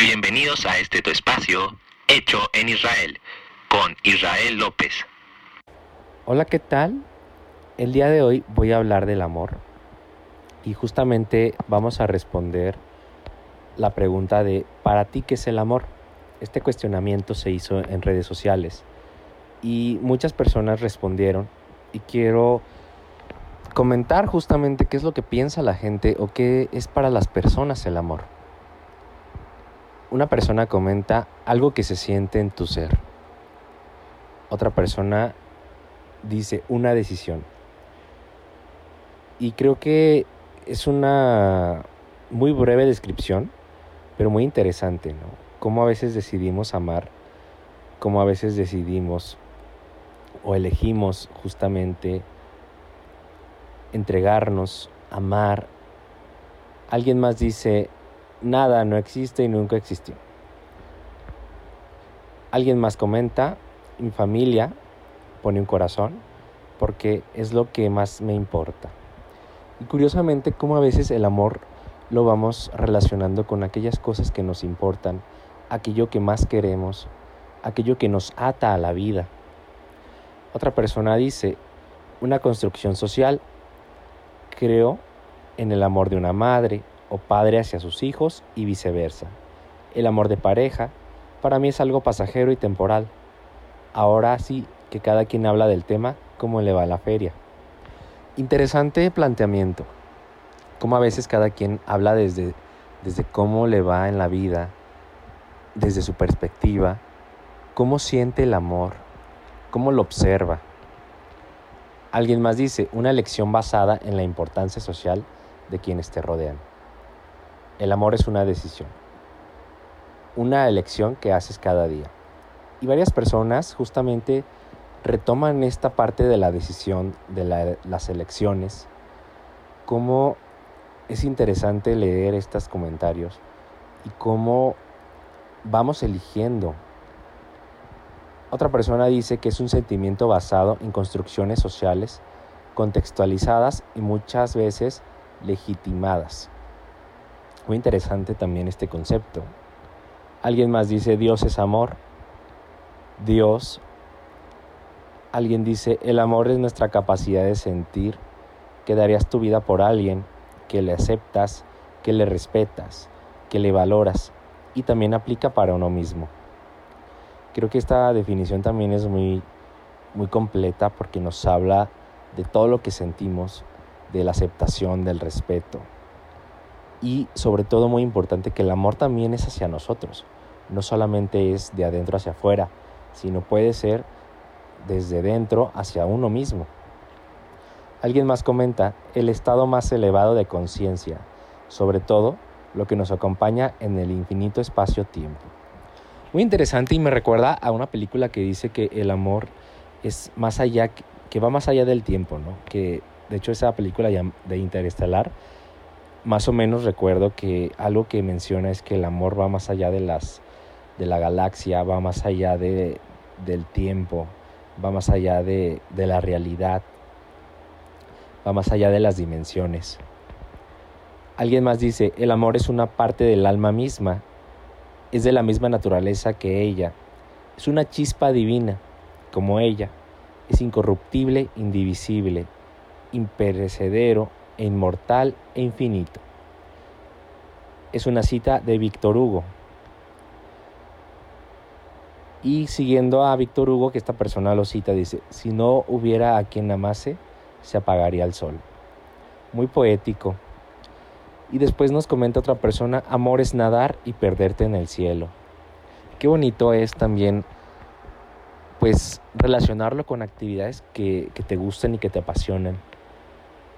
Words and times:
Bienvenidos 0.00 0.64
a 0.64 0.78
este 0.78 1.02
tu 1.02 1.10
espacio, 1.10 1.76
Hecho 2.06 2.38
en 2.52 2.68
Israel, 2.68 3.18
con 3.68 3.96
Israel 4.04 4.56
López. 4.56 4.92
Hola, 6.24 6.44
¿qué 6.44 6.60
tal? 6.60 7.02
El 7.78 7.92
día 7.92 8.08
de 8.08 8.22
hoy 8.22 8.44
voy 8.46 8.70
a 8.70 8.76
hablar 8.76 9.06
del 9.06 9.22
amor 9.22 9.56
y 10.64 10.72
justamente 10.72 11.56
vamos 11.66 12.00
a 12.00 12.06
responder 12.06 12.76
la 13.76 13.90
pregunta 13.90 14.44
de 14.44 14.64
¿para 14.84 15.04
ti 15.04 15.22
qué 15.22 15.34
es 15.34 15.48
el 15.48 15.58
amor? 15.58 15.86
Este 16.40 16.60
cuestionamiento 16.60 17.34
se 17.34 17.50
hizo 17.50 17.80
en 17.80 18.00
redes 18.00 18.24
sociales 18.24 18.84
y 19.62 19.98
muchas 20.00 20.32
personas 20.32 20.80
respondieron 20.80 21.48
y 21.92 21.98
quiero 21.98 22.62
comentar 23.74 24.26
justamente 24.26 24.86
qué 24.86 24.96
es 24.96 25.02
lo 25.02 25.12
que 25.12 25.22
piensa 25.22 25.60
la 25.62 25.74
gente 25.74 26.14
o 26.20 26.32
qué 26.32 26.68
es 26.70 26.86
para 26.86 27.10
las 27.10 27.26
personas 27.26 27.84
el 27.84 27.96
amor. 27.96 28.37
Una 30.10 30.26
persona 30.26 30.66
comenta 30.66 31.28
algo 31.44 31.74
que 31.74 31.82
se 31.82 31.94
siente 31.94 32.40
en 32.40 32.50
tu 32.50 32.66
ser. 32.66 32.96
Otra 34.48 34.70
persona 34.70 35.34
dice 36.22 36.62
una 36.68 36.94
decisión. 36.94 37.44
Y 39.38 39.52
creo 39.52 39.78
que 39.78 40.24
es 40.66 40.86
una 40.86 41.82
muy 42.30 42.52
breve 42.52 42.86
descripción, 42.86 43.50
pero 44.16 44.30
muy 44.30 44.44
interesante, 44.44 45.12
¿no? 45.12 45.28
Cómo 45.58 45.82
a 45.82 45.86
veces 45.86 46.14
decidimos 46.14 46.74
amar, 46.74 47.08
cómo 47.98 48.20
a 48.20 48.24
veces 48.24 48.56
decidimos 48.56 49.36
o 50.44 50.54
elegimos 50.54 51.28
justamente 51.42 52.22
entregarnos, 53.92 54.90
amar. 55.10 55.66
Alguien 56.90 57.20
más 57.20 57.38
dice, 57.38 57.90
nada 58.42 58.84
no 58.84 58.96
existe 58.96 59.44
y 59.44 59.48
nunca 59.48 59.76
existió. 59.76 60.14
Alguien 62.50 62.78
más 62.78 62.96
comenta, 62.96 63.56
mi 63.98 64.10
familia 64.10 64.72
pone 65.42 65.60
un 65.60 65.66
corazón 65.66 66.14
porque 66.78 67.22
es 67.34 67.52
lo 67.52 67.70
que 67.72 67.90
más 67.90 68.20
me 68.20 68.34
importa. 68.34 68.88
Y 69.80 69.84
curiosamente, 69.84 70.52
como 70.52 70.76
a 70.76 70.80
veces 70.80 71.10
el 71.10 71.24
amor 71.24 71.60
lo 72.10 72.24
vamos 72.24 72.70
relacionando 72.74 73.46
con 73.46 73.62
aquellas 73.62 73.98
cosas 73.98 74.30
que 74.30 74.42
nos 74.42 74.64
importan, 74.64 75.20
aquello 75.68 76.08
que 76.08 76.20
más 76.20 76.46
queremos, 76.46 77.06
aquello 77.62 77.98
que 77.98 78.08
nos 78.08 78.32
ata 78.36 78.72
a 78.72 78.78
la 78.78 78.92
vida. 78.92 79.26
Otra 80.54 80.74
persona 80.74 81.16
dice, 81.16 81.56
una 82.20 82.38
construcción 82.38 82.96
social 82.96 83.40
creo 84.56 84.98
en 85.56 85.70
el 85.70 85.82
amor 85.82 86.08
de 86.08 86.16
una 86.16 86.32
madre 86.32 86.82
o 87.10 87.18
padre 87.18 87.58
hacia 87.58 87.80
sus 87.80 88.02
hijos 88.02 88.42
y 88.54 88.64
viceversa. 88.64 89.26
El 89.94 90.06
amor 90.06 90.28
de 90.28 90.36
pareja 90.36 90.90
para 91.40 91.58
mí 91.58 91.68
es 91.68 91.80
algo 91.80 92.00
pasajero 92.00 92.52
y 92.52 92.56
temporal. 92.56 93.08
Ahora 93.94 94.38
sí 94.38 94.66
que 94.90 95.00
cada 95.00 95.24
quien 95.24 95.46
habla 95.46 95.66
del 95.66 95.84
tema 95.84 96.16
como 96.36 96.60
le 96.62 96.72
va 96.72 96.82
a 96.82 96.86
la 96.86 96.98
feria. 96.98 97.32
Interesante 98.36 99.10
planteamiento. 99.10 99.84
Como 100.78 100.96
a 100.96 101.00
veces 101.00 101.28
cada 101.28 101.50
quien 101.50 101.80
habla 101.86 102.14
desde, 102.14 102.54
desde 103.02 103.24
cómo 103.24 103.66
le 103.66 103.82
va 103.82 104.08
en 104.08 104.18
la 104.18 104.28
vida, 104.28 104.70
desde 105.74 106.02
su 106.02 106.14
perspectiva, 106.14 106.98
cómo 107.74 107.98
siente 107.98 108.44
el 108.44 108.54
amor, 108.54 108.94
cómo 109.70 109.92
lo 109.92 110.02
observa. 110.02 110.60
Alguien 112.10 112.40
más 112.40 112.56
dice, 112.56 112.88
una 112.92 113.10
elección 113.10 113.52
basada 113.52 113.98
en 114.02 114.16
la 114.16 114.22
importancia 114.22 114.80
social 114.80 115.24
de 115.70 115.78
quienes 115.78 116.10
te 116.10 116.22
rodean. 116.22 116.58
El 117.78 117.92
amor 117.92 118.14
es 118.14 118.26
una 118.26 118.44
decisión, 118.44 118.88
una 120.36 120.68
elección 120.68 121.16
que 121.16 121.32
haces 121.32 121.58
cada 121.58 121.88
día. 121.88 122.06
Y 122.80 122.86
varias 122.86 123.12
personas 123.12 123.74
justamente 123.74 124.44
retoman 125.04 125.62
esta 125.62 125.90
parte 125.90 126.24
de 126.24 126.36
la 126.36 126.50
decisión, 126.52 127.14
de 127.28 127.76
las 127.84 128.08
elecciones, 128.08 128.86
cómo 129.86 130.36
es 131.08 131.24
interesante 131.24 131.96
leer 131.96 132.34
estos 132.34 132.68
comentarios 132.68 133.40
y 134.04 134.10
cómo 134.10 134.74
vamos 135.64 136.02
eligiendo 136.02 136.74
otra 138.50 138.70
persona 138.70 139.06
dice 139.06 139.36
que 139.36 139.50
es 139.50 139.60
un 139.60 139.68
sentimiento 139.68 140.26
basado 140.26 140.78
en 140.80 140.90
construcciones 140.90 141.60
sociales 141.60 142.22
contextualizadas 142.72 143.84
y 143.94 144.00
muchas 144.00 144.56
veces 144.56 145.02
legitimadas. 145.44 146.48
Muy 147.68 147.76
interesante 147.76 148.34
también 148.34 148.66
este 148.66 148.88
concepto. 148.88 149.42
Alguien 150.42 150.70
más 150.70 150.88
dice 150.88 151.18
Dios 151.18 151.42
es 151.42 151.58
amor. 151.58 151.96
Dios. 153.26 153.82
Alguien 155.32 155.64
dice 155.64 155.98
el 156.00 156.18
amor 156.18 156.48
es 156.48 156.58
nuestra 156.58 156.88
capacidad 156.88 157.44
de 157.44 157.54
sentir 157.54 158.16
que 158.86 158.94
darías 158.94 159.28
tu 159.28 159.38
vida 159.38 159.60
por 159.60 159.82
alguien, 159.82 160.24
que 160.66 160.80
le 160.80 160.94
aceptas, 160.94 161.66
que 162.02 162.14
le 162.14 162.24
respetas, 162.24 163.10
que 163.50 163.58
le 163.58 163.70
valoras 163.70 164.32
y 164.74 164.82
también 164.82 165.12
aplica 165.12 165.50
para 165.50 165.74
uno 165.74 165.90
mismo. 165.90 166.26
Creo 167.52 167.68
que 167.68 167.76
esta 167.76 168.14
definición 168.14 168.62
también 168.62 168.92
es 168.92 169.06
muy, 169.06 169.42
muy 170.14 170.28
completa 170.28 170.88
porque 170.88 171.20
nos 171.20 171.44
habla 171.44 171.90
de 172.34 172.44
todo 172.44 172.66
lo 172.66 172.80
que 172.80 172.90
sentimos, 172.90 173.62
de 174.14 174.24
la 174.24 174.30
aceptación, 174.30 175.04
del 175.04 175.20
respeto. 175.20 175.80
Y 177.00 177.28
sobre 177.34 177.64
todo 177.64 177.88
muy 177.88 178.02
importante 178.02 178.50
que 178.50 178.62
el 178.62 178.70
amor 178.70 178.94
también 178.94 179.34
es 179.34 179.46
hacia 179.46 179.68
nosotros. 179.68 180.24
No 180.68 180.82
solamente 180.82 181.52
es 181.52 181.74
de 181.76 181.84
adentro 181.84 182.16
hacia 182.16 182.32
afuera, 182.32 182.68
sino 183.12 183.40
puede 183.40 183.72
ser 183.72 184.04
desde 184.86 185.22
dentro 185.22 185.70
hacia 185.74 186.06
uno 186.06 186.28
mismo. 186.28 186.66
Alguien 188.02 188.26
más 188.26 188.42
comenta, 188.42 188.94
el 189.14 189.28
estado 189.28 189.66
más 189.66 189.90
elevado 189.90 190.34
de 190.34 190.46
conciencia, 190.46 191.18
sobre 191.68 192.00
todo 192.00 192.36
lo 192.74 192.86
que 192.86 192.96
nos 192.96 193.10
acompaña 193.10 193.74
en 193.80 193.98
el 193.98 194.10
infinito 194.10 194.60
espacio-tiempo. 194.60 195.40
Muy 196.32 196.42
interesante 196.42 196.94
y 196.94 196.98
me 196.98 197.10
recuerda 197.10 197.54
a 197.54 197.70
una 197.70 197.86
película 197.86 198.28
que 198.28 198.40
dice 198.40 198.68
que 198.68 198.90
el 198.92 199.10
amor 199.10 199.48
es 200.02 200.30
más 200.36 200.60
allá, 200.60 200.90
que 201.30 201.40
va 201.40 201.50
más 201.50 201.68
allá 201.68 201.84
del 201.84 202.02
tiempo, 202.02 202.38
¿no? 202.38 202.54
Que 202.66 203.02
de 203.30 203.36
hecho 203.36 203.50
esa 203.50 203.72
película 203.72 204.10
de 204.10 204.56
Interestelar, 204.56 205.30
más 206.28 206.46
o 206.46 206.52
menos 206.52 206.84
recuerdo 206.84 207.34
que 207.34 207.72
algo 207.78 208.06
que 208.06 208.22
menciona 208.22 208.70
es 208.70 208.82
que 208.82 208.96
el 208.96 209.06
amor 209.06 209.40
va 209.40 209.48
más 209.48 209.70
allá 209.70 209.90
de 209.90 210.00
las 210.00 210.42
de 210.98 211.06
la 211.06 211.18
galaxia, 211.18 211.82
va 211.84 212.00
más 212.00 212.26
allá 212.26 212.58
de, 212.58 213.00
del 213.46 213.64
tiempo, 213.64 214.26
va 214.84 214.90
más 214.90 215.08
allá 215.08 215.42
de, 215.42 215.80
de 215.88 216.06
la 216.06 216.20
realidad, 216.20 216.82
va 218.46 218.52
más 218.52 218.70
allá 218.72 218.90
de 218.90 219.00
las 219.00 219.16
dimensiones. 219.16 219.98
Alguien 221.38 221.64
más 221.64 221.78
dice, 221.78 222.12
el 222.18 222.30
amor 222.30 222.56
es 222.56 222.68
una 222.68 222.84
parte 222.84 223.24
del 223.24 223.46
alma 223.46 223.72
misma 223.72 224.20
es 225.12 225.24
de 225.24 225.32
la 225.32 225.42
misma 225.42 225.70
naturaleza 225.70 226.34
que 226.34 226.60
ella, 226.60 226.92
es 227.56 227.68
una 227.68 227.88
chispa 227.88 228.32
divina, 228.32 228.78
como 229.32 229.60
ella, 229.60 229.88
es 230.50 230.60
incorruptible, 230.60 231.48
indivisible, 231.56 232.44
imperecedero, 233.12 234.28
inmortal 234.64 235.34
e 235.54 235.62
infinito. 235.62 236.20
Es 237.92 238.06
una 238.06 238.22
cita 238.22 238.60
de 238.60 238.78
Víctor 238.78 239.16
Hugo. 239.16 239.44
Y 242.42 242.66
siguiendo 242.66 243.24
a 243.24 243.34
Víctor 243.36 243.70
Hugo, 243.70 243.90
que 243.90 243.98
esta 243.98 244.12
persona 244.12 244.54
lo 244.54 244.64
cita, 244.64 244.92
dice, 244.92 245.20
si 245.30 245.50
no 245.50 245.84
hubiera 245.88 246.36
a 246.36 246.44
quien 246.44 246.70
amase, 246.70 247.16
se 247.62 247.78
apagaría 247.78 248.24
el 248.24 248.34
sol. 248.34 248.58
Muy 249.52 249.66
poético, 249.66 250.36
y 251.50 251.58
después 251.58 251.90
nos 251.92 252.06
comenta 252.06 252.40
otra 252.40 252.56
persona, 252.56 253.02
amor 253.08 253.40
es 253.40 253.54
nadar 253.54 253.96
y 254.04 254.12
perderte 254.12 254.64
en 254.64 254.74
el 254.74 254.86
cielo. 254.86 255.28
Qué 256.18 256.28
bonito 256.28 256.72
es 256.72 256.92
también 256.92 257.44
pues 258.78 259.20
relacionarlo 259.34 260.04
con 260.04 260.22
actividades 260.22 260.84
que, 260.92 261.30
que 261.34 261.42
te 261.42 261.56
gusten 261.56 261.94
y 261.94 261.98
que 261.98 262.10
te 262.10 262.20
apasionan. 262.20 262.76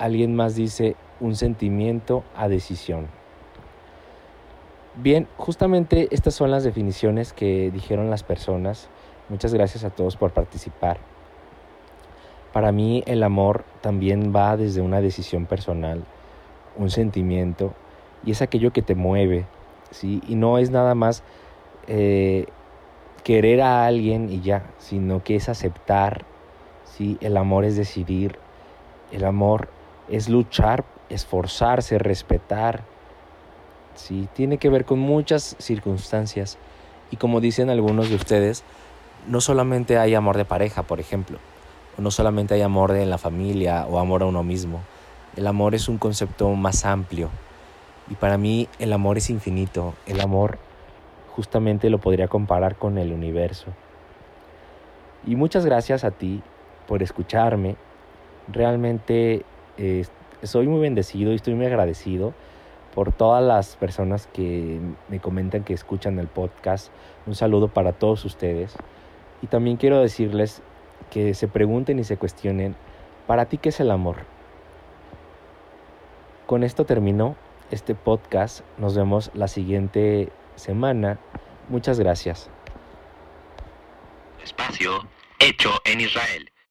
Alguien 0.01 0.35
más 0.35 0.55
dice 0.55 0.97
un 1.21 1.37
sentimiento 1.37 2.25
a 2.35 2.49
decisión. 2.49 3.09
Bien, 4.95 5.29
justamente 5.37 6.09
estas 6.11 6.35
son 6.35 6.51
las 6.51 6.65
definiciones 6.65 7.35
que 7.35 7.71
dijeron 7.71 8.09
las 8.09 8.23
personas. 8.23 8.89
Muchas 9.29 9.53
gracias 9.53 9.85
a 9.85 9.91
todos 9.91 10.17
por 10.17 10.33
participar. 10.33 10.97
Para 12.55 12.73
mí 12.73 13.05
el 13.07 13.23
amor 13.23 13.67
también 13.83 14.33
va 14.35 14.57
desde 14.57 14.81
una 14.81 15.03
decisión 15.03 15.45
personal 15.45 16.03
un 16.77 16.89
sentimiento 16.89 17.75
y 18.25 18.31
es 18.31 18.41
aquello 18.41 18.73
que 18.73 18.81
te 18.81 18.95
mueve, 18.95 19.45
¿sí? 19.91 20.23
Y 20.27 20.35
no 20.35 20.57
es 20.57 20.71
nada 20.71 20.95
más 20.95 21.23
eh, 21.89 22.47
querer 23.23 23.61
a 23.61 23.85
alguien 23.85 24.31
y 24.31 24.41
ya, 24.41 24.65
sino 24.79 25.23
que 25.23 25.37
es 25.37 25.51
aceptar, 25.51 26.25
¿sí? 26.85 27.19
El 27.21 27.37
amor 27.37 27.67
es 27.67 27.77
decidir, 27.77 28.39
el 29.13 29.27
amor 29.27 29.69
es 30.11 30.29
luchar, 30.29 30.85
esforzarse, 31.09 31.99
respetar, 31.99 32.83
¿sí? 33.95 34.29
Tiene 34.35 34.59
que 34.59 34.69
ver 34.69 34.85
con 34.85 34.99
muchas 34.99 35.57
circunstancias. 35.59 36.59
Y 37.11 37.17
como 37.17 37.41
dicen 37.41 37.71
algunos 37.71 38.09
de 38.09 38.17
ustedes, 38.17 38.65
no 39.27 39.41
solamente 39.41 39.99
hay 39.99 40.15
amor 40.15 40.37
de 40.37 40.45
pareja, 40.45 40.83
por 40.83 41.01
ejemplo, 41.01 41.39
no 41.99 42.11
solamente 42.11 42.55
hay 42.55 42.63
amor 42.63 42.97
en 42.97 43.11
la 43.11 43.19
familia 43.19 43.87
o 43.87 43.99
amor 43.99 44.23
a 44.23 44.27
uno 44.27 44.43
mismo. 44.43 44.81
El 45.37 45.47
amor 45.47 45.75
es 45.75 45.89
un 45.89 45.99
concepto 45.99 46.49
más 46.51 46.85
amplio. 46.85 47.29
Y 48.09 48.15
para 48.15 48.39
mí 48.39 48.69
el 48.79 48.93
amor 48.93 49.19
es 49.19 49.31
infinito. 49.31 49.95
El 50.07 50.21
amor 50.21 50.59
justamente 51.35 51.91
lo 51.91 51.99
podría 51.99 52.27
comparar 52.27 52.77
con 52.77 52.99
el 52.99 53.13
universo. 53.13 53.67
Y 55.27 55.37
muchas 55.37 55.65
gracias 55.67 56.03
a 56.05 56.11
ti 56.11 56.43
por 56.89 57.03
escucharme. 57.03 57.77
Realmente 58.49 59.45
soy 60.43 60.67
muy 60.67 60.81
bendecido 60.81 61.33
y 61.33 61.37
estoy 61.37 61.55
muy 61.55 61.67
agradecido 61.67 62.35
por 62.95 63.13
todas 63.13 63.43
las 63.43 63.77
personas 63.77 64.27
que 64.27 64.81
me 65.09 65.21
comentan 65.21 65.65
que 65.65 65.75
escuchan 65.75 66.19
el 66.19 66.27
podcast. 66.27 66.93
Un 67.27 67.35
saludo 67.35 67.69
para 67.69 67.93
todos 67.93 68.25
ustedes. 68.25 68.75
Y 69.43 69.47
también 69.47 69.77
quiero 69.77 70.01
decirles 70.01 70.63
que 71.11 71.35
se 71.35 71.49
pregunten 71.49 71.99
y 71.99 72.05
se 72.05 72.17
cuestionen, 72.17 72.77
¿para 73.27 73.47
ti 73.47 73.59
qué 73.59 73.71
es 73.71 73.81
el 73.81 73.91
amor? 73.91 74.17
Con 76.47 76.65
esto 76.65 76.85
termino 76.85 77.37
este 77.71 77.95
podcast. 77.95 78.65
Nos 78.77 78.97
vemos 78.97 79.31
la 79.35 79.49
siguiente 79.49 80.31
semana. 80.57 81.19
Muchas 81.69 81.99
gracias. 81.99 82.51
Espacio 84.43 85.07
hecho 85.39 85.71
en 85.85 86.01
Israel. 86.01 86.51